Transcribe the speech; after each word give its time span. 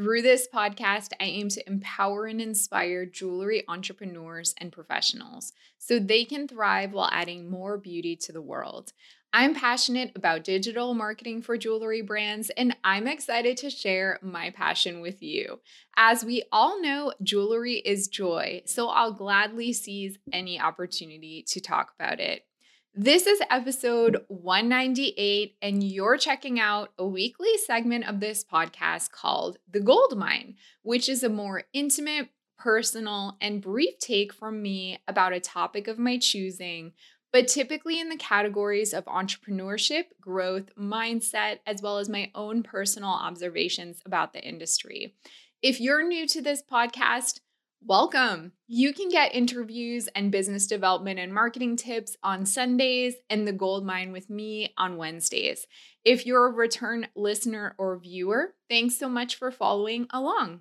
Through 0.00 0.22
this 0.22 0.48
podcast, 0.48 1.12
I 1.20 1.24
aim 1.24 1.50
to 1.50 1.68
empower 1.68 2.24
and 2.24 2.40
inspire 2.40 3.04
jewelry 3.04 3.64
entrepreneurs 3.68 4.54
and 4.56 4.72
professionals 4.72 5.52
so 5.76 5.98
they 5.98 6.24
can 6.24 6.48
thrive 6.48 6.94
while 6.94 7.10
adding 7.12 7.50
more 7.50 7.76
beauty 7.76 8.16
to 8.16 8.32
the 8.32 8.40
world. 8.40 8.94
I'm 9.34 9.54
passionate 9.54 10.12
about 10.16 10.42
digital 10.42 10.94
marketing 10.94 11.42
for 11.42 11.58
jewelry 11.58 12.00
brands, 12.00 12.48
and 12.48 12.74
I'm 12.82 13.06
excited 13.06 13.58
to 13.58 13.68
share 13.68 14.18
my 14.22 14.48
passion 14.48 15.02
with 15.02 15.22
you. 15.22 15.60
As 15.98 16.24
we 16.24 16.44
all 16.50 16.80
know, 16.80 17.12
jewelry 17.22 17.74
is 17.74 18.08
joy, 18.08 18.62
so 18.64 18.88
I'll 18.88 19.12
gladly 19.12 19.74
seize 19.74 20.16
any 20.32 20.58
opportunity 20.58 21.44
to 21.48 21.60
talk 21.60 21.92
about 22.00 22.20
it. 22.20 22.46
This 22.92 23.28
is 23.28 23.40
episode 23.48 24.24
198, 24.26 25.54
and 25.62 25.80
you're 25.80 26.16
checking 26.16 26.58
out 26.58 26.90
a 26.98 27.06
weekly 27.06 27.56
segment 27.56 28.08
of 28.08 28.18
this 28.18 28.42
podcast 28.44 29.12
called 29.12 29.58
The 29.70 29.78
Gold 29.78 30.18
Mine, 30.18 30.56
which 30.82 31.08
is 31.08 31.22
a 31.22 31.28
more 31.28 31.62
intimate, 31.72 32.30
personal, 32.58 33.36
and 33.40 33.62
brief 33.62 33.96
take 34.00 34.32
from 34.32 34.60
me 34.60 34.98
about 35.06 35.32
a 35.32 35.38
topic 35.38 35.86
of 35.86 36.00
my 36.00 36.18
choosing, 36.18 36.92
but 37.32 37.46
typically 37.46 38.00
in 38.00 38.08
the 38.08 38.16
categories 38.16 38.92
of 38.92 39.04
entrepreneurship, 39.04 40.06
growth, 40.20 40.74
mindset, 40.76 41.60
as 41.68 41.80
well 41.80 41.98
as 41.98 42.08
my 42.08 42.32
own 42.34 42.64
personal 42.64 43.10
observations 43.10 44.02
about 44.04 44.32
the 44.32 44.42
industry. 44.42 45.14
If 45.62 45.80
you're 45.80 46.02
new 46.02 46.26
to 46.26 46.42
this 46.42 46.60
podcast, 46.60 47.38
Welcome. 47.86 48.52
You 48.68 48.92
can 48.92 49.08
get 49.08 49.34
interviews 49.34 50.06
and 50.14 50.30
business 50.30 50.66
development 50.66 51.18
and 51.18 51.32
marketing 51.32 51.76
tips 51.76 52.14
on 52.22 52.44
Sundays 52.44 53.14
and 53.30 53.48
the 53.48 53.54
gold 53.54 53.86
mine 53.86 54.12
with 54.12 54.28
me 54.28 54.74
on 54.76 54.98
Wednesdays. 54.98 55.66
If 56.04 56.26
you're 56.26 56.46
a 56.46 56.52
return 56.52 57.08
listener 57.16 57.74
or 57.78 57.98
viewer, 57.98 58.54
thanks 58.68 58.98
so 58.98 59.08
much 59.08 59.34
for 59.34 59.50
following 59.50 60.06
along. 60.10 60.60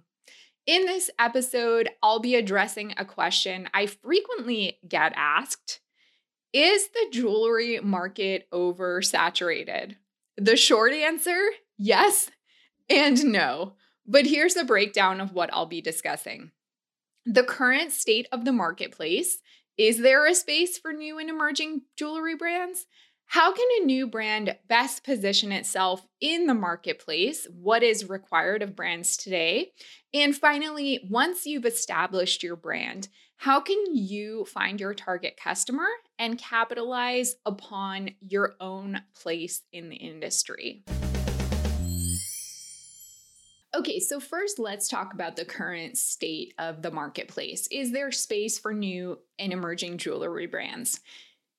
In 0.65 0.85
this 0.85 1.09
episode, 1.19 1.89
I'll 2.01 2.21
be 2.21 2.35
addressing 2.35 2.93
a 2.95 3.03
question 3.03 3.67
I 3.73 3.87
frequently 3.87 4.79
get 4.87 5.11
asked 5.17 5.81
Is 6.53 6.87
the 6.87 7.07
jewelry 7.11 7.81
market 7.81 8.47
oversaturated? 8.53 9.97
The 10.37 10.55
short 10.55 10.93
answer 10.93 11.49
yes 11.77 12.31
and 12.89 13.25
no. 13.25 13.73
But 14.07 14.25
here's 14.25 14.55
a 14.55 14.63
breakdown 14.63 15.19
of 15.19 15.33
what 15.33 15.53
I'll 15.53 15.65
be 15.65 15.81
discussing 15.81 16.51
the 17.31 17.43
current 17.43 17.91
state 17.91 18.27
of 18.31 18.43
the 18.43 18.51
marketplace. 18.51 19.37
Is 19.77 19.99
there 19.99 20.25
a 20.25 20.33
space 20.33 20.79
for 20.79 20.91
new 20.91 21.19
and 21.19 21.29
emerging 21.29 21.83
jewelry 21.95 22.35
brands? 22.35 22.87
How 23.27 23.53
can 23.53 23.67
a 23.79 23.85
new 23.85 24.07
brand 24.07 24.57
best 24.67 25.03
position 25.03 25.51
itself 25.51 26.07
in 26.19 26.47
the 26.47 26.55
marketplace? 26.55 27.47
What 27.53 27.83
is 27.83 28.09
required 28.09 28.63
of 28.63 28.75
brands 28.75 29.15
today? 29.15 29.73
And 30.11 30.35
finally, 30.35 31.07
once 31.07 31.45
you've 31.45 31.67
established 31.67 32.41
your 32.41 32.55
brand, 32.55 33.09
how 33.37 33.61
can 33.61 33.95
you 33.95 34.45
find 34.45 34.79
your 34.79 34.95
target 34.95 35.39
customer 35.41 35.87
and 36.17 36.39
capitalize 36.39 37.35
upon 37.45 38.09
your 38.21 38.55
own 38.59 39.01
place 39.13 39.61
in 39.71 39.89
the 39.89 39.97
industry? 39.97 40.83
Okay, 43.79 44.01
so 44.01 44.19
first 44.19 44.59
let's 44.59 44.89
talk 44.89 45.13
about 45.13 45.37
the 45.37 45.45
current 45.45 45.97
state 45.97 46.53
of 46.59 46.81
the 46.81 46.91
marketplace. 46.91 47.65
Is 47.71 47.93
there 47.93 48.11
space 48.11 48.59
for 48.59 48.73
new 48.73 49.17
and 49.39 49.53
emerging 49.53 49.99
jewelry 49.99 50.47
brands? 50.47 50.99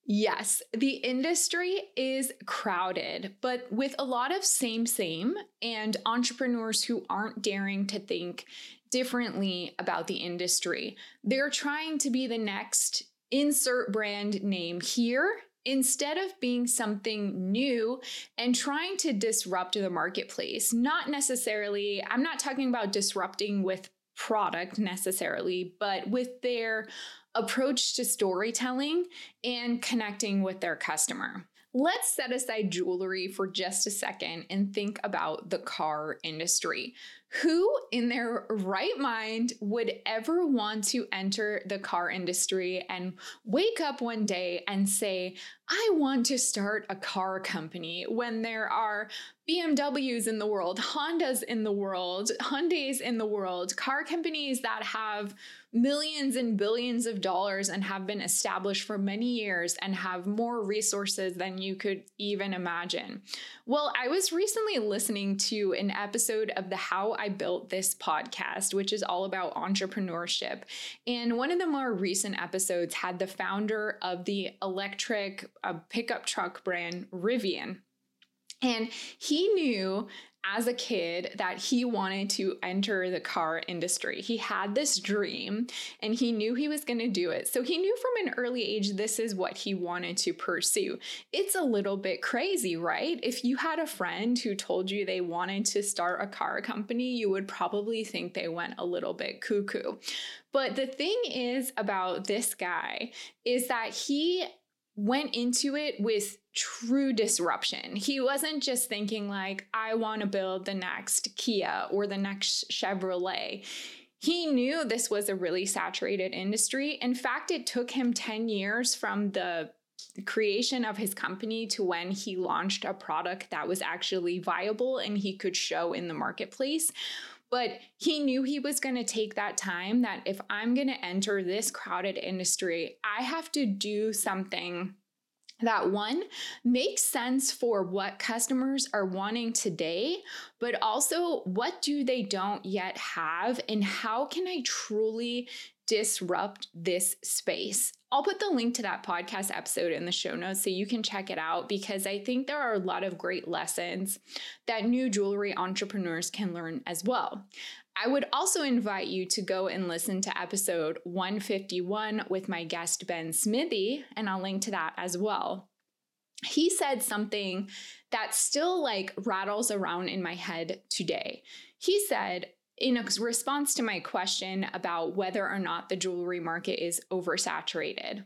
Yes, 0.04 0.60
the 0.74 0.96
industry 0.96 1.80
is 1.96 2.30
crowded, 2.44 3.36
but 3.40 3.72
with 3.72 3.94
a 3.98 4.04
lot 4.04 4.36
of 4.36 4.44
same, 4.44 4.84
same, 4.84 5.34
and 5.62 5.96
entrepreneurs 6.04 6.84
who 6.84 7.06
aren't 7.08 7.40
daring 7.40 7.86
to 7.86 7.98
think 7.98 8.44
differently 8.90 9.74
about 9.78 10.06
the 10.06 10.16
industry. 10.16 10.98
They're 11.24 11.48
trying 11.48 11.96
to 11.98 12.10
be 12.10 12.26
the 12.26 12.36
next 12.36 13.04
insert 13.30 13.92
brand 13.92 14.42
name 14.42 14.82
here 14.82 15.36
instead 15.64 16.18
of 16.18 16.38
being 16.40 16.66
something 16.66 17.50
new 17.50 18.00
and 18.38 18.54
trying 18.54 18.96
to 18.98 19.12
disrupt 19.12 19.74
the 19.74 19.90
marketplace, 19.90 20.72
not 20.72 21.08
necessarily, 21.08 22.02
I'm 22.08 22.22
not 22.22 22.38
talking 22.38 22.68
about 22.68 22.92
disrupting 22.92 23.62
with 23.62 23.90
product 24.16 24.78
necessarily, 24.78 25.74
but 25.78 26.08
with 26.08 26.40
their 26.42 26.88
approach 27.34 27.94
to 27.96 28.04
storytelling 28.04 29.06
and 29.44 29.80
connecting 29.80 30.42
with 30.42 30.60
their 30.60 30.76
customer. 30.76 31.46
Let's 31.72 32.12
set 32.12 32.32
aside 32.32 32.72
jewelry 32.72 33.28
for 33.28 33.46
just 33.46 33.86
a 33.86 33.90
second 33.90 34.46
and 34.50 34.74
think 34.74 34.98
about 35.04 35.50
the 35.50 35.58
car 35.58 36.18
industry. 36.24 36.94
Who 37.42 37.70
in 37.92 38.08
their 38.08 38.46
right 38.50 38.98
mind 38.98 39.52
would 39.60 39.92
ever 40.04 40.46
want 40.46 40.84
to 40.88 41.06
enter 41.12 41.62
the 41.64 41.78
car 41.78 42.10
industry 42.10 42.84
and 42.88 43.14
wake 43.44 43.80
up 43.80 44.00
one 44.00 44.26
day 44.26 44.64
and 44.66 44.88
say, 44.88 45.36
I 45.68 45.90
want 45.92 46.26
to 46.26 46.38
start 46.38 46.86
a 46.88 46.96
car 46.96 47.38
company 47.38 48.04
when 48.08 48.42
there 48.42 48.68
are 48.68 49.08
BMWs 49.48 50.26
in 50.26 50.40
the 50.40 50.46
world, 50.46 50.80
Hondas 50.80 51.44
in 51.44 51.62
the 51.62 51.72
world, 51.72 52.32
Hyundais 52.40 53.00
in 53.00 53.18
the 53.18 53.26
world, 53.26 53.76
car 53.76 54.04
companies 54.04 54.60
that 54.62 54.82
have 54.82 55.34
millions 55.72 56.34
and 56.34 56.56
billions 56.56 57.06
of 57.06 57.20
dollars 57.20 57.68
and 57.68 57.84
have 57.84 58.06
been 58.06 58.20
established 58.20 58.84
for 58.84 58.98
many 58.98 59.26
years 59.26 59.76
and 59.82 59.94
have 59.94 60.26
more 60.26 60.64
resources 60.64 61.34
than 61.34 61.58
you 61.58 61.76
could 61.76 62.02
even 62.18 62.52
imagine. 62.52 63.22
Well, 63.66 63.92
I 64.00 64.08
was 64.08 64.32
recently 64.32 64.78
listening 64.78 65.36
to 65.36 65.72
an 65.74 65.92
episode 65.92 66.50
of 66.56 66.70
the 66.70 66.76
How 66.76 67.12
I 67.20 67.28
Built 67.28 67.68
This 67.68 67.94
podcast, 67.94 68.72
which 68.72 68.92
is 68.92 69.02
all 69.02 69.26
about 69.26 69.54
entrepreneurship. 69.54 70.62
And 71.06 71.36
one 71.36 71.50
of 71.50 71.58
the 71.58 71.66
more 71.66 71.92
recent 71.92 72.40
episodes 72.40 72.94
had 72.94 73.18
the 73.18 73.26
founder 73.26 73.98
of 74.00 74.24
the 74.24 74.50
electric 74.62 75.50
uh, 75.62 75.74
pickup 75.90 76.24
truck 76.24 76.64
brand 76.64 77.08
Rivian. 77.12 77.80
And 78.62 78.88
he 79.18 79.48
knew 79.48 80.08
as 80.44 80.66
a 80.66 80.72
kid 80.72 81.32
that 81.36 81.58
he 81.58 81.84
wanted 81.84 82.30
to 82.30 82.56
enter 82.62 83.10
the 83.10 83.20
car 83.20 83.62
industry. 83.68 84.20
He 84.20 84.38
had 84.38 84.74
this 84.74 84.98
dream 84.98 85.66
and 86.00 86.14
he 86.14 86.32
knew 86.32 86.54
he 86.54 86.68
was 86.68 86.84
going 86.84 86.98
to 86.98 87.08
do 87.08 87.30
it. 87.30 87.46
So 87.48 87.62
he 87.62 87.76
knew 87.76 87.94
from 87.96 88.26
an 88.26 88.34
early 88.36 88.62
age 88.62 88.92
this 88.92 89.18
is 89.18 89.34
what 89.34 89.56
he 89.56 89.74
wanted 89.74 90.16
to 90.18 90.32
pursue. 90.32 90.98
It's 91.32 91.54
a 91.54 91.62
little 91.62 91.96
bit 91.96 92.22
crazy, 92.22 92.76
right? 92.76 93.20
If 93.22 93.44
you 93.44 93.56
had 93.56 93.78
a 93.78 93.86
friend 93.86 94.38
who 94.38 94.54
told 94.54 94.90
you 94.90 95.04
they 95.04 95.20
wanted 95.20 95.66
to 95.66 95.82
start 95.82 96.22
a 96.22 96.26
car 96.26 96.62
company, 96.62 97.16
you 97.16 97.30
would 97.30 97.46
probably 97.46 98.04
think 98.04 98.32
they 98.32 98.48
went 98.48 98.74
a 98.78 98.84
little 98.84 99.14
bit 99.14 99.40
cuckoo. 99.40 99.96
But 100.52 100.74
the 100.74 100.86
thing 100.86 101.20
is 101.30 101.72
about 101.76 102.26
this 102.26 102.54
guy 102.54 103.12
is 103.44 103.68
that 103.68 103.94
he 103.94 104.46
went 105.00 105.34
into 105.34 105.76
it 105.76 105.94
with 105.98 106.36
true 106.54 107.12
disruption. 107.12 107.96
He 107.96 108.20
wasn't 108.20 108.62
just 108.62 108.88
thinking, 108.88 109.28
like, 109.28 109.66
I 109.72 109.94
want 109.94 110.20
to 110.20 110.26
build 110.26 110.66
the 110.66 110.74
next 110.74 111.28
Kia 111.36 111.86
or 111.90 112.06
the 112.06 112.18
next 112.18 112.70
Chevrolet. 112.70 113.64
He 114.18 114.46
knew 114.46 114.84
this 114.84 115.08
was 115.08 115.30
a 115.30 115.34
really 115.34 115.64
saturated 115.64 116.34
industry. 116.34 116.98
In 117.00 117.14
fact, 117.14 117.50
it 117.50 117.66
took 117.66 117.90
him 117.90 118.12
10 118.12 118.50
years 118.50 118.94
from 118.94 119.30
the 119.30 119.70
creation 120.26 120.84
of 120.84 120.98
his 120.98 121.14
company 121.14 121.66
to 121.68 121.82
when 121.84 122.10
he 122.10 122.36
launched 122.36 122.84
a 122.84 122.92
product 122.92 123.50
that 123.50 123.66
was 123.66 123.80
actually 123.80 124.38
viable 124.38 124.98
and 124.98 125.16
he 125.16 125.36
could 125.36 125.56
show 125.56 125.94
in 125.94 126.08
the 126.08 126.14
marketplace. 126.14 126.92
But 127.50 127.78
he 127.96 128.20
knew 128.20 128.42
he 128.42 128.60
was 128.60 128.80
going 128.80 128.94
to 128.94 129.04
take 129.04 129.34
that 129.34 129.56
time 129.56 130.02
that 130.02 130.22
if 130.24 130.40
I'm 130.48 130.74
going 130.74 130.86
to 130.86 131.04
enter 131.04 131.42
this 131.42 131.70
crowded 131.70 132.16
industry, 132.16 132.96
I 133.04 133.22
have 133.22 133.50
to 133.52 133.66
do 133.66 134.12
something 134.12 134.94
that 135.62 135.90
one 135.90 136.22
makes 136.64 137.02
sense 137.02 137.52
for 137.52 137.82
what 137.82 138.18
customers 138.18 138.88
are 138.94 139.04
wanting 139.04 139.52
today, 139.52 140.18
but 140.58 140.80
also 140.80 141.40
what 141.40 141.82
do 141.82 142.04
they 142.04 142.22
don't 142.22 142.64
yet 142.64 142.96
have 142.96 143.60
and 143.68 143.84
how 143.84 144.24
can 144.24 144.46
I 144.46 144.62
truly 144.64 145.48
disrupt 145.90 146.68
this 146.72 147.16
space. 147.24 147.92
I'll 148.12 148.22
put 148.22 148.38
the 148.38 148.48
link 148.48 148.76
to 148.76 148.82
that 148.82 149.02
podcast 149.02 149.50
episode 149.52 149.90
in 149.90 150.04
the 150.04 150.12
show 150.12 150.36
notes 150.36 150.62
so 150.62 150.70
you 150.70 150.86
can 150.86 151.02
check 151.02 151.30
it 151.30 151.38
out 151.38 151.68
because 151.68 152.06
I 152.06 152.20
think 152.20 152.46
there 152.46 152.60
are 152.60 152.74
a 152.74 152.78
lot 152.78 153.02
of 153.02 153.18
great 153.18 153.48
lessons 153.48 154.20
that 154.68 154.84
new 154.84 155.10
jewelry 155.10 155.56
entrepreneurs 155.56 156.30
can 156.30 156.54
learn 156.54 156.82
as 156.86 157.02
well. 157.02 157.44
I 158.00 158.06
would 158.06 158.26
also 158.32 158.62
invite 158.62 159.08
you 159.08 159.26
to 159.26 159.42
go 159.42 159.66
and 159.66 159.88
listen 159.88 160.20
to 160.20 160.40
episode 160.40 161.00
151 161.02 162.26
with 162.28 162.48
my 162.48 162.62
guest 162.62 163.08
Ben 163.08 163.32
Smithee, 163.32 164.04
and 164.14 164.30
I'll 164.30 164.40
link 164.40 164.62
to 164.62 164.70
that 164.70 164.92
as 164.96 165.18
well. 165.18 165.68
He 166.44 166.70
said 166.70 167.02
something 167.02 167.68
that 168.12 168.32
still 168.36 168.80
like 168.80 169.12
rattles 169.16 169.72
around 169.72 170.08
in 170.08 170.22
my 170.22 170.36
head 170.36 170.82
today. 170.88 171.42
He 171.78 172.00
said, 172.06 172.46
in 172.80 172.96
a 172.96 173.04
response 173.20 173.74
to 173.74 173.82
my 173.82 174.00
question 174.00 174.66
about 174.72 175.14
whether 175.14 175.48
or 175.48 175.58
not 175.58 175.88
the 175.88 175.96
jewelry 175.96 176.40
market 176.40 176.82
is 176.84 177.00
oversaturated. 177.12 178.24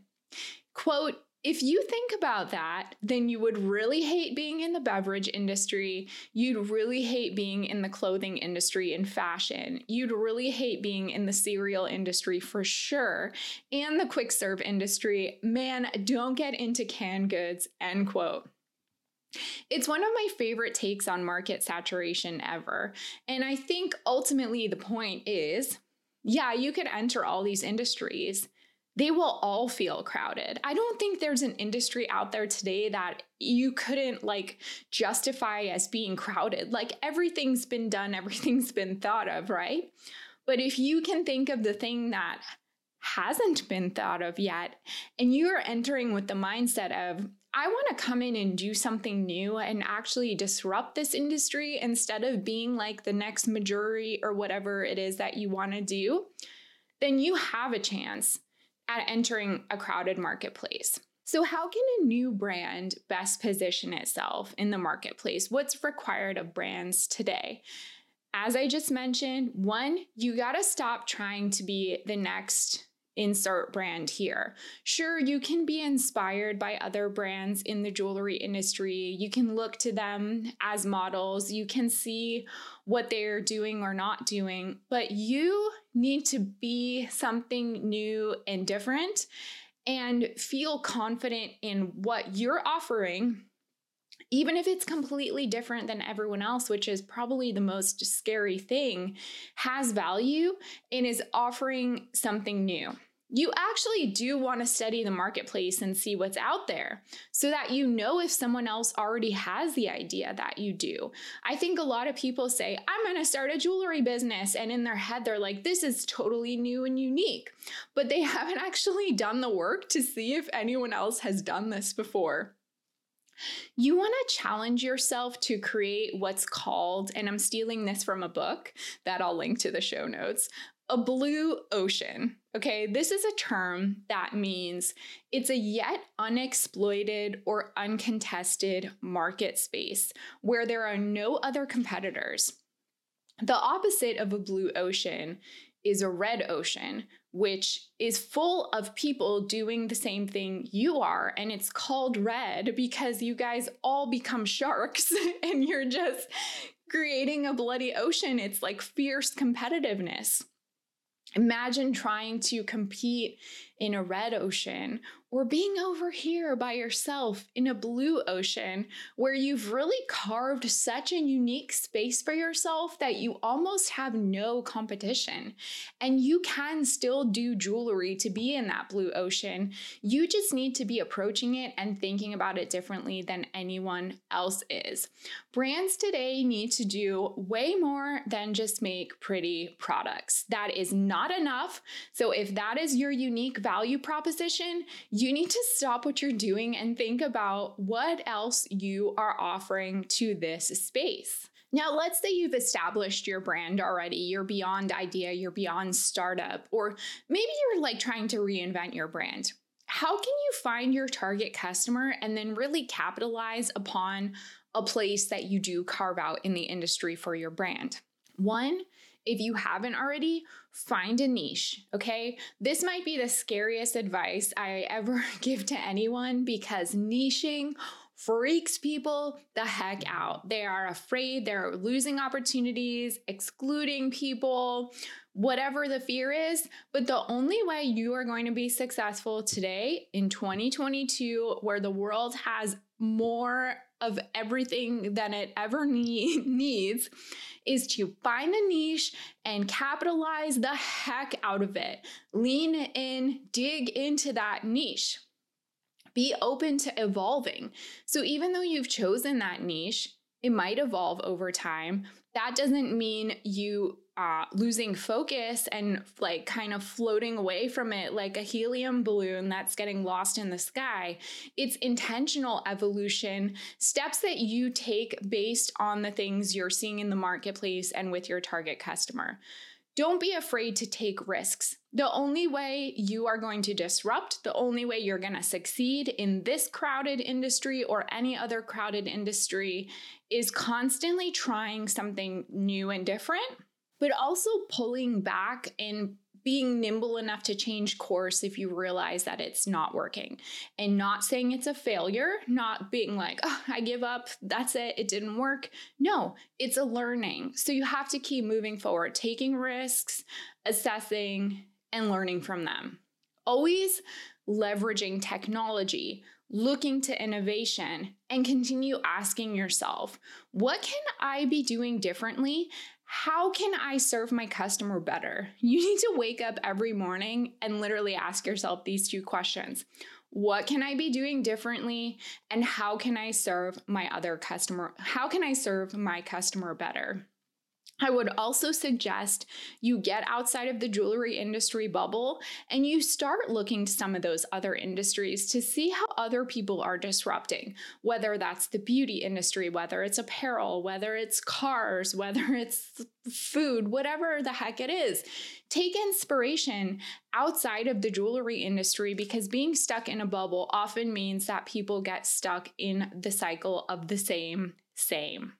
Quote, 0.75 1.17
if 1.45 1.63
you 1.63 1.83
think 1.83 2.13
about 2.17 2.53
that, 2.53 2.95
then 3.03 3.29
you 3.29 3.39
would 3.39 3.59
really 3.59 4.01
hate 4.01 4.35
being 4.35 4.61
in 4.61 4.73
the 4.73 4.81
beverage 4.81 5.29
industry. 5.33 6.09
You'd 6.33 6.71
really 6.71 7.03
hate 7.03 7.37
being 7.37 7.67
in 7.67 7.83
the 7.83 7.91
clothing 7.91 8.39
industry 8.39 8.95
and 8.95 9.07
fashion. 9.07 9.81
You'd 9.87 10.11
really 10.11 10.51
hate 10.51 10.83
being 10.83 11.11
in 11.11 11.27
the 11.27 11.35
cereal 11.35 11.85
industry 11.85 12.41
for 12.41 12.65
sure. 12.65 13.35
And 13.71 14.01
the 14.01 14.07
quick 14.07 14.33
serve 14.33 14.63
industry. 14.63 15.39
Man, 15.43 15.89
don't 16.05 16.35
get 16.35 16.55
into 16.55 16.87
canned 16.87 17.29
goods, 17.29 17.69
end 17.79 18.09
quote. 18.09 18.49
It's 19.71 19.89
one 19.89 20.03
of 20.03 20.11
my 20.15 20.29
favorite 20.39 20.75
takes 20.75 21.09
on 21.09 21.25
market 21.25 21.63
saturation 21.63 22.41
ever. 22.41 22.93
And 23.29 23.45
I 23.45 23.57
think 23.57 23.95
ultimately 24.07 24.69
the 24.69 24.77
point 24.77 25.23
is 25.27 25.79
yeah, 26.25 26.55
you 26.55 26.73
could 26.73 26.87
enter 26.87 27.25
all 27.25 27.43
these 27.43 27.63
industries. 27.63 28.49
They 28.97 29.11
will 29.11 29.41
all 29.43 29.69
feel 29.69 30.03
crowded. 30.03 30.59
I 30.65 30.73
don't 30.73 30.99
think 30.99 31.21
there's 31.21 31.43
an 31.43 31.57
industry 31.57 32.09
out 32.09 32.33
there 32.33 32.47
today 32.47 32.89
that 32.89 33.23
you 33.39 33.73
couldn't 33.73 34.25
like 34.25 34.59
justify 34.91 35.63
as 35.63 35.89
being 35.89 36.17
crowded. 36.17 36.73
Like 36.73 36.93
everything's 37.03 37.67
been 37.67 37.91
done, 37.91 38.15
everything's 38.15 38.73
been 38.73 39.01
thought 39.01 39.29
of, 39.29 39.51
right? 39.51 39.85
But 40.47 40.61
if 40.61 40.79
you 40.79 41.03
can 41.03 41.25
think 41.25 41.49
of 41.49 41.63
the 41.63 41.75
thing 41.75 42.11
that 42.11 42.41
hasn't 43.01 43.69
been 43.69 43.91
thought 43.91 44.23
of 44.23 44.39
yet, 44.39 44.77
and 45.19 45.35
you're 45.35 45.63
entering 45.65 46.15
with 46.15 46.27
the 46.27 46.35
mindset 46.35 47.11
of, 47.11 47.29
I 47.57 47.69
want 47.69 47.87
to 47.89 48.05
come 48.05 48.21
in 48.21 48.35
and 48.35 48.59
do 48.59 48.75
something 48.75 49.25
new 49.25 49.59
and 49.59 49.85
actually 49.87 50.35
disrupt 50.35 50.97
this 50.97 51.15
industry 51.15 51.79
instead 51.81 52.25
of 52.25 52.45
being 52.45 52.75
like 52.75 53.05
the 53.05 53.13
next 53.13 53.47
majority 53.47 54.19
or 54.25 54.35
whatever 54.35 54.85
it 54.85 54.99
is 54.99 55.17
that 55.17 55.37
you 55.37 55.49
want 55.49 55.73
to 55.73 55.81
do, 55.81 56.25
then 57.01 57.21
you 57.21 57.37
have 57.37 57.73
a 57.73 57.79
chance 57.79 58.41
at 58.89 59.05
entering 59.09 59.65
a 59.71 59.77
crowded 59.77 60.19
marketplace. 60.19 60.99
So, 61.27 61.43
how 61.43 61.69
can 61.69 61.83
a 62.01 62.05
new 62.05 62.33
brand 62.33 62.97
best 63.09 63.41
position 63.41 63.95
itself 63.95 64.55
in 64.59 64.71
the 64.71 64.79
marketplace? 64.79 65.51
What's 65.51 65.83
required 65.83 66.37
of 66.37 66.53
brands 66.53 67.07
today? 67.07 67.63
As 68.35 68.57
I 68.57 68.67
just 68.67 68.91
mentioned, 68.91 69.53
one, 69.55 69.99
you 70.17 70.37
got 70.37 70.53
to 70.53 70.65
stop 70.65 71.07
trying 71.07 71.51
to 71.51 71.63
be 71.63 72.03
the 72.05 72.17
next 72.17 72.85
insert 73.17 73.73
brand 73.73 74.11
here. 74.11 74.55
Sure, 74.83 75.19
you 75.19 75.41
can 75.41 75.65
be 75.65 75.83
inspired 75.83 76.59
by 76.59 76.77
other 76.77 77.09
brands 77.09 77.63
in 77.63 77.83
the 77.83 77.91
jewelry 77.91 78.37
industry. 78.37 79.17
You 79.19 79.31
can 79.31 79.55
look 79.55 79.77
to 79.79 79.93
them 79.93 80.53
as 80.61 80.85
models. 80.85 81.51
You 81.51 81.67
can 81.67 81.89
see 81.89 82.47
what 82.85 83.11
they're 83.11 83.41
doing 83.41 83.83
or 83.83 83.95
not 83.95 84.27
doing, 84.27 84.79
but 84.91 85.11
you 85.11 85.71
need 85.95 86.27
to 86.27 86.41
be 86.41 87.07
something 87.09 87.89
new 87.89 88.37
and 88.47 88.67
different 88.67 89.27
and 89.87 90.31
feel 90.37 90.79
confident 90.79 91.53
in 91.63 91.93
what 92.03 92.37
you're 92.37 92.63
offering 92.67 93.43
even 94.31 94.57
if 94.57 94.67
it's 94.67 94.85
completely 94.85 95.47
different 95.47 95.87
than 95.87 96.03
everyone 96.03 96.43
else, 96.43 96.69
which 96.69 96.89
is 96.89 97.03
probably 97.03 97.53
the 97.53 97.61
most 97.61 98.05
scary 98.05 98.59
thing, 98.59 99.17
has 99.55 99.93
value 99.93 100.55
and 100.91 101.07
is 101.07 101.23
offering 101.33 102.09
something 102.13 102.65
new 102.65 102.95
you 103.37 103.51
actually 103.57 104.07
do 104.07 104.39
want 104.39 104.61
to 104.61 104.67
study 104.67 105.03
the 105.03 105.11
marketplace 105.11 105.83
and 105.83 105.97
see 105.97 106.15
what's 106.15 106.37
out 106.37 106.69
there 106.69 107.03
so 107.33 107.51
that 107.51 107.71
you 107.71 107.85
know 107.85 108.21
if 108.21 108.31
someone 108.31 108.69
else 108.69 108.95
already 108.97 109.33
has 109.33 109.75
the 109.75 109.89
idea 109.89 110.33
that 110.37 110.57
you 110.57 110.73
do. 110.73 111.11
I 111.43 111.57
think 111.57 111.81
a 111.81 111.85
lot 111.85 112.07
of 112.07 112.15
people 112.15 112.49
say, 112.49 112.79
I'm 112.87 113.05
going 113.05 113.17
to 113.17 113.25
start 113.25 113.51
a 113.51 113.59
jewelry 113.59 114.03
business. 114.03 114.55
And 114.55 114.71
in 114.71 114.85
their 114.85 114.95
head, 114.95 115.25
they're 115.25 115.41
like, 115.41 115.65
this 115.65 115.83
is 115.83 116.07
totally 116.07 116.57
new 116.57 116.85
and 116.85 116.97
unique. 116.97 117.51
But 117.97 118.09
they 118.09 118.21
haven't 118.23 118.59
actually 118.59 119.13
done 119.13 119.41
the 119.41 119.51
work 119.51 119.89
to 119.89 120.01
see 120.01 120.35
if 120.35 120.49
anyone 120.53 120.93
else 120.93 121.19
has 121.21 121.43
done 121.43 121.71
this 121.71 121.93
before. 121.93 122.55
You 123.77 123.97
want 123.97 124.15
to 124.15 124.35
challenge 124.35 124.83
yourself 124.83 125.41
to 125.41 125.59
create 125.59 126.19
what's 126.19 126.47
called, 126.47 127.11
and 127.15 127.29
I'm 127.29 127.39
stealing 127.39 127.85
this 127.85 128.05
from 128.05 128.23
a 128.23 128.29
book 128.29 128.73
that 129.05 129.21
I'll 129.21 129.37
link 129.37 129.59
to 129.61 129.71
the 129.71 129.81
show 129.81 130.07
notes, 130.07 130.49
a 130.89 130.99
blue 130.99 131.59
ocean. 131.73 132.37
Okay, 132.57 132.87
this 132.87 133.11
is 133.11 133.25
a 133.25 133.37
term 133.37 134.03
that 134.09 134.35
means 134.35 134.95
it's 135.33 135.51
a 135.51 135.57
yet 135.57 136.01
unexploited 136.19 137.43
or 137.47 137.73
uncontested 137.77 138.91
market 139.01 139.59
space 139.59 140.13
where 140.43 140.67
there 140.67 140.87
are 140.87 140.99
no 140.99 141.37
other 141.37 141.67
competitors. 141.67 142.53
The 143.43 143.57
opposite 143.57 144.19
of 144.19 144.33
a 144.33 144.39
blue 144.39 144.71
ocean 144.77 145.39
is 145.85 146.03
a 146.03 146.09
red 146.09 146.47
ocean, 146.49 147.05
which 147.35 147.89
is 147.99 148.17
full 148.17 148.69
of 148.73 148.95
people 148.95 149.41
doing 149.41 149.89
the 149.89 149.95
same 149.97 150.29
thing 150.29 150.69
you 150.71 151.01
are. 151.01 151.35
And 151.37 151.51
it's 151.51 151.69
called 151.69 152.17
red 152.17 152.77
because 152.77 153.21
you 153.21 153.35
guys 153.35 153.69
all 153.83 154.09
become 154.09 154.45
sharks 154.45 155.13
and 155.43 155.65
you're 155.65 155.85
just 155.85 156.29
creating 156.89 157.45
a 157.45 157.53
bloody 157.53 157.93
ocean. 157.93 158.39
It's 158.39 158.63
like 158.63 158.81
fierce 158.81 159.35
competitiveness. 159.35 160.45
Imagine 161.35 161.93
trying 161.93 162.39
to 162.39 162.63
compete 162.63 163.41
in 163.81 163.95
a 163.95 164.03
red 164.05 164.33
ocean 164.33 165.01
or 165.35 165.45
being 165.45 165.75
over 165.85 166.13
here 166.13 166.55
by 166.55 166.73
yourself 166.75 167.49
in 167.57 167.67
a 167.67 167.75
blue 167.75 168.23
ocean 168.29 168.87
where 169.17 169.35
you've 169.35 169.73
really 169.73 169.99
carved 170.09 170.71
such 170.71 171.11
a 171.11 171.19
unique 171.19 171.73
space 171.73 172.23
for 172.23 172.33
yourself 172.33 172.97
that 173.01 173.17
you 173.17 173.37
almost 173.43 173.91
have 173.91 174.15
no 174.15 174.63
competition. 174.63 175.53
And 176.01 176.21
you 176.21 176.39
can 176.45 176.85
still 176.85 177.25
do 177.25 177.57
jewelry 177.57 178.15
to 178.15 178.31
be 178.31 178.55
in 178.55 178.69
that 178.69 178.89
blue 178.89 179.11
ocean. 179.11 179.73
You 180.03 180.29
just 180.29 180.55
need 180.55 180.77
to 180.77 180.85
be 180.85 181.01
approaching 181.01 181.57
it 181.57 181.75
and 181.79 182.01
thinking 182.01 182.33
about 182.33 182.57
it 182.57 182.71
differently 182.71 183.21
than 183.21 183.47
anyone 183.55 184.21
else 184.31 184.63
is. 184.71 185.09
Brands 185.53 185.97
today 185.97 186.45
need 186.45 186.71
to 186.73 186.85
do 186.85 187.35
way 187.37 187.75
more 187.75 188.21
than 188.29 188.55
just 188.55 188.83
make 188.83 189.19
pretty 189.19 189.75
products. 189.81 190.45
That 190.51 190.77
is 190.77 190.93
not 190.93 191.33
enough. 191.33 191.83
So 192.13 192.31
if 192.31 192.55
that 192.55 192.79
is 192.79 192.95
your 192.95 193.11
unique 193.11 193.59
value 193.59 193.99
proposition, 193.99 194.85
you 195.25 195.33
need 195.33 195.49
to 195.51 195.65
stop 195.75 196.05
what 196.05 196.21
you're 196.21 196.33
doing 196.33 196.77
and 196.77 196.97
think 196.97 197.23
about 197.23 197.81
what 197.81 198.23
else 198.27 198.67
you 198.71 199.15
are 199.17 199.35
offering 199.41 200.05
to 200.11 200.35
this 200.35 200.69
space. 200.69 201.49
Now, 201.73 201.97
let's 201.97 202.21
say 202.21 202.31
you've 202.31 202.55
established 202.55 203.27
your 203.27 203.41
brand 203.41 203.81
already, 203.81 204.17
you're 204.17 204.45
beyond 204.45 204.93
idea, 204.93 205.33
you're 205.33 205.51
beyond 205.51 205.97
startup, 205.97 206.67
or 206.71 206.97
maybe 207.29 207.49
you're 207.73 207.83
like 207.83 207.99
trying 207.99 208.29
to 208.29 208.37
reinvent 208.37 208.95
your 208.95 209.09
brand. 209.09 209.53
How 209.87 210.15
can 210.15 210.27
you 210.27 210.53
find 210.63 210.93
your 210.93 211.09
target 211.09 211.55
customer 211.55 212.15
and 212.21 212.37
then 212.37 212.55
really 212.55 212.85
capitalize 212.85 213.73
upon 213.75 214.35
a 214.75 214.83
place 214.83 215.29
that 215.29 215.45
you 215.45 215.59
do 215.59 215.85
carve 215.85 216.19
out 216.19 216.41
in 216.45 216.53
the 216.53 216.63
industry 216.63 217.17
for 217.17 217.35
your 217.35 217.51
brand? 217.51 218.01
One, 218.37 218.81
if 219.27 219.41
you 219.41 219.55
haven't 219.55 219.95
already, 219.95 220.45
find 220.71 221.21
a 221.21 221.29
niche, 221.29 221.87
okay? 221.95 222.39
This 222.61 222.83
might 222.83 223.05
be 223.05 223.19
the 223.19 223.29
scariest 223.29 223.97
advice 223.97 224.53
I 224.57 224.87
ever 224.91 225.25
give 225.41 225.67
to 225.67 225.79
anyone 225.79 226.45
because 226.45 226.95
niching 226.95 227.75
freaks 228.17 228.79
people 228.79 229.39
the 229.55 229.65
heck 229.65 230.03
out. 230.07 230.49
They 230.49 230.65
are 230.65 230.89
afraid 230.89 231.45
they're 231.45 231.77
losing 231.77 232.19
opportunities, 232.19 233.19
excluding 233.29 234.11
people, 234.11 234.95
whatever 235.33 235.89
the 235.89 236.01
fear 236.01 236.33
is. 236.33 236.69
But 236.93 237.07
the 237.07 237.25
only 237.29 237.59
way 237.65 237.83
you 237.83 238.15
are 238.15 238.25
going 238.25 238.47
to 238.47 238.53
be 238.53 238.69
successful 238.69 239.43
today 239.43 240.07
in 240.13 240.29
2022, 240.29 241.59
where 241.61 241.81
the 241.81 241.91
world 241.91 242.35
has 242.37 242.77
more 242.99 243.77
of 244.05 244.19
everything 244.35 245.15
than 245.15 245.35
it 245.35 245.53
ever 245.57 245.87
need, 246.01 246.47
needs 246.47 247.09
is 247.67 247.87
to 247.87 248.15
find 248.23 248.55
a 248.55 248.69
niche 248.69 249.13
and 249.45 249.67
capitalize 249.67 250.61
the 250.61 250.75
heck 250.75 251.35
out 251.43 251.63
of 251.63 251.77
it. 251.77 252.07
Lean 252.33 252.75
in, 252.75 253.41
dig 253.53 253.89
into 253.91 254.33
that 254.35 254.65
niche. 254.65 255.19
Be 256.15 256.35
open 256.41 256.79
to 256.79 257.03
evolving. 257.03 257.73
So, 258.07 258.23
even 258.23 258.53
though 258.53 258.63
you've 258.63 258.89
chosen 258.89 259.41
that 259.41 259.63
niche, 259.63 260.15
it 260.43 260.53
might 260.53 260.79
evolve 260.79 261.21
over 261.25 261.51
time. 261.51 262.05
That 262.35 262.55
doesn't 262.55 262.97
mean 262.97 263.37
you 263.43 263.99
uh, 264.17 264.45
losing 264.53 264.95
focus 264.95 265.67
and 265.73 266.03
like 266.21 266.47
kind 266.47 266.73
of 266.73 266.83
floating 266.83 267.37
away 267.37 267.69
from 267.69 267.93
it 267.93 268.13
like 268.13 268.37
a 268.37 268.43
helium 268.43 269.03
balloon 269.03 269.49
that's 269.49 269.75
getting 269.75 270.05
lost 270.05 270.39
in 270.39 270.51
the 270.51 270.59
sky. 270.59 271.19
It's 271.57 271.77
intentional 271.77 272.63
evolution, 272.67 273.55
steps 273.79 274.19
that 274.19 274.39
you 274.39 274.71
take 274.71 275.19
based 275.29 275.73
on 275.81 276.03
the 276.03 276.13
things 276.13 276.55
you're 276.55 276.71
seeing 276.71 277.01
in 277.01 277.11
the 277.11 277.17
marketplace 277.17 277.91
and 277.93 278.13
with 278.13 278.29
your 278.29 278.41
target 278.41 278.79
customer. 278.79 279.41
Don't 279.97 280.21
be 280.21 280.33
afraid 280.33 280.75
to 280.77 280.87
take 280.91 281.29
risks. 281.29 281.77
The 281.93 282.11
only 282.11 282.49
way 282.49 282.95
you 282.97 283.27
are 283.27 283.39
going 283.39 283.63
to 283.63 283.75
disrupt, 283.75 284.43
the 284.43 284.53
only 284.55 284.85
way 284.85 284.99
you're 284.99 285.19
going 285.19 285.37
to 285.37 285.43
succeed 285.43 286.09
in 286.09 286.43
this 286.43 286.69
crowded 286.69 287.21
industry 287.21 287.85
or 287.85 288.05
any 288.11 288.37
other 288.37 288.61
crowded 288.61 289.07
industry 289.07 289.89
is 290.31 290.51
constantly 290.51 291.31
trying 291.31 291.87
something 291.87 292.45
new 292.49 292.91
and 292.91 293.07
different, 293.07 293.47
but 294.05 294.13
also 294.13 294.51
pulling 294.69 295.23
back 295.23 295.73
and 295.79 296.17
being 296.43 296.79
nimble 296.79 297.17
enough 297.17 297.43
to 297.43 297.55
change 297.55 297.97
course 297.97 298.45
if 298.45 298.59
you 298.59 298.75
realize 298.75 299.25
that 299.25 299.41
it's 299.41 299.67
not 299.67 299.95
working 299.95 300.39
and 300.79 300.99
not 300.99 301.25
saying 301.25 301.53
it's 301.53 301.67
a 301.67 301.73
failure, 301.73 302.35
not 302.47 302.91
being 302.91 303.17
like, 303.17 303.41
oh, 303.43 303.63
I 303.67 303.81
give 303.81 304.03
up, 304.03 304.29
that's 304.43 304.75
it, 304.75 304.99
it 304.99 305.09
didn't 305.09 305.39
work. 305.39 305.71
No, 305.99 306.35
it's 306.59 306.77
a 306.77 306.85
learning. 306.85 307.53
So 307.57 307.73
you 307.73 307.83
have 307.83 308.11
to 308.11 308.19
keep 308.19 308.45
moving 308.45 308.77
forward, 308.77 309.15
taking 309.15 309.57
risks, 309.57 310.23
assessing, 310.67 311.65
and 311.91 312.11
learning 312.11 312.43
from 312.43 312.67
them. 312.67 312.99
Always 313.47 314.03
leveraging 314.47 315.23
technology, 315.23 316.25
looking 316.51 317.01
to 317.03 317.23
innovation, 317.23 318.15
and 318.31 318.45
continue 318.45 318.99
asking 319.05 319.55
yourself, 319.55 320.19
what 320.53 320.83
can 320.83 321.03
I 321.21 321.47
be 321.47 321.63
doing 321.63 322.01
differently 322.01 322.69
how 323.07 323.51
can 323.51 323.75
I 323.75 323.99
serve 323.99 324.33
my 324.33 324.47
customer 324.47 324.99
better? 324.99 325.49
You 325.61 325.79
need 325.79 325.99
to 326.01 326.15
wake 326.17 326.41
up 326.41 326.59
every 326.65 326.93
morning 326.93 327.53
and 327.63 327.81
literally 327.81 328.15
ask 328.15 328.47
yourself 328.47 328.85
these 328.85 329.09
two 329.09 329.23
questions. 329.23 329.85
What 330.31 330.67
can 330.67 330.83
I 330.83 330.97
be 330.97 331.11
doing 331.11 331.43
differently? 331.43 332.19
And 332.51 332.65
how 332.65 332.97
can 332.97 333.17
I 333.17 333.31
serve 333.31 333.79
my 333.87 334.09
other 334.13 334.37
customer? 334.37 334.95
How 334.99 335.29
can 335.29 335.45
I 335.45 335.53
serve 335.53 335.95
my 335.95 336.23
customer 336.23 336.75
better? 336.75 337.29
I 338.01 338.11
would 338.11 338.29
also 338.37 338.73
suggest 338.73 339.47
you 339.81 339.99
get 339.99 340.25
outside 340.27 340.67
of 340.67 340.81
the 340.81 340.89
jewelry 340.89 341.39
industry 341.39 341.87
bubble 341.87 342.41
and 342.69 342.85
you 342.85 343.01
start 343.01 343.51
looking 343.51 343.85
to 343.85 343.93
some 343.93 344.17
of 344.17 344.23
those 344.23 344.45
other 344.51 344.75
industries 344.75 345.47
to 345.51 345.63
see 345.63 345.91
how 345.91 346.07
other 346.19 346.45
people 346.45 346.83
are 346.83 346.99
disrupting, 346.99 347.75
whether 348.03 348.37
that's 348.37 348.67
the 348.67 348.81
beauty 348.81 349.19
industry, 349.19 349.69
whether 349.69 350.03
it's 350.03 350.19
apparel, 350.19 350.83
whether 350.83 351.15
it's 351.15 351.41
cars, 351.41 352.17
whether 352.25 352.55
it's 352.55 353.01
food, 353.33 353.87
whatever 353.89 354.41
the 354.43 354.53
heck 354.53 354.81
it 354.81 354.91
is. 354.91 355.23
Take 355.71 355.95
inspiration 355.95 356.99
outside 357.33 357.87
of 357.87 358.03
the 358.03 358.11
jewelry 358.11 358.63
industry 358.63 359.15
because 359.15 359.47
being 359.47 359.75
stuck 359.75 360.09
in 360.09 360.21
a 360.21 360.27
bubble 360.27 360.69
often 360.73 361.13
means 361.13 361.47
that 361.47 361.67
people 361.67 362.03
get 362.03 362.27
stuck 362.27 362.71
in 362.77 363.11
the 363.15 363.31
cycle 363.31 363.85
of 363.89 364.09
the 364.09 364.19
same, 364.19 364.75
same. 364.97 365.53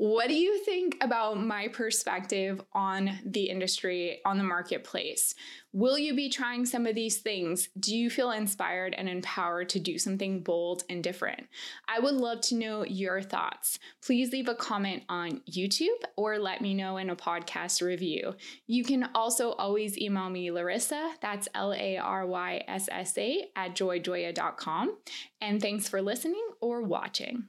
What 0.00 0.28
do 0.28 0.34
you 0.34 0.62
think 0.64 0.96
about 1.00 1.40
my 1.40 1.66
perspective 1.66 2.62
on 2.72 3.18
the 3.26 3.50
industry, 3.50 4.20
on 4.24 4.38
the 4.38 4.44
marketplace? 4.44 5.34
Will 5.72 5.98
you 5.98 6.14
be 6.14 6.30
trying 6.30 6.66
some 6.66 6.86
of 6.86 6.94
these 6.94 7.18
things? 7.18 7.68
Do 7.80 7.96
you 7.96 8.08
feel 8.08 8.30
inspired 8.30 8.94
and 8.96 9.08
empowered 9.08 9.70
to 9.70 9.80
do 9.80 9.98
something 9.98 10.44
bold 10.44 10.84
and 10.88 11.02
different? 11.02 11.48
I 11.88 11.98
would 11.98 12.14
love 12.14 12.42
to 12.42 12.54
know 12.54 12.84
your 12.84 13.22
thoughts. 13.22 13.80
Please 14.00 14.30
leave 14.30 14.46
a 14.46 14.54
comment 14.54 15.02
on 15.08 15.42
YouTube 15.50 15.88
or 16.16 16.38
let 16.38 16.60
me 16.60 16.74
know 16.74 16.98
in 16.98 17.10
a 17.10 17.16
podcast 17.16 17.82
review. 17.82 18.36
You 18.68 18.84
can 18.84 19.10
also 19.16 19.50
always 19.54 19.98
email 19.98 20.30
me 20.30 20.50
Laryssa, 20.50 21.14
that's 21.20 21.48
L 21.56 21.72
A 21.72 21.96
R 21.96 22.24
Y 22.24 22.62
S 22.68 22.88
S 22.88 23.18
A, 23.18 23.46
at 23.56 23.74
joyjoya.com. 23.74 24.96
And 25.40 25.60
thanks 25.60 25.88
for 25.88 26.00
listening 26.00 26.46
or 26.60 26.82
watching. 26.82 27.48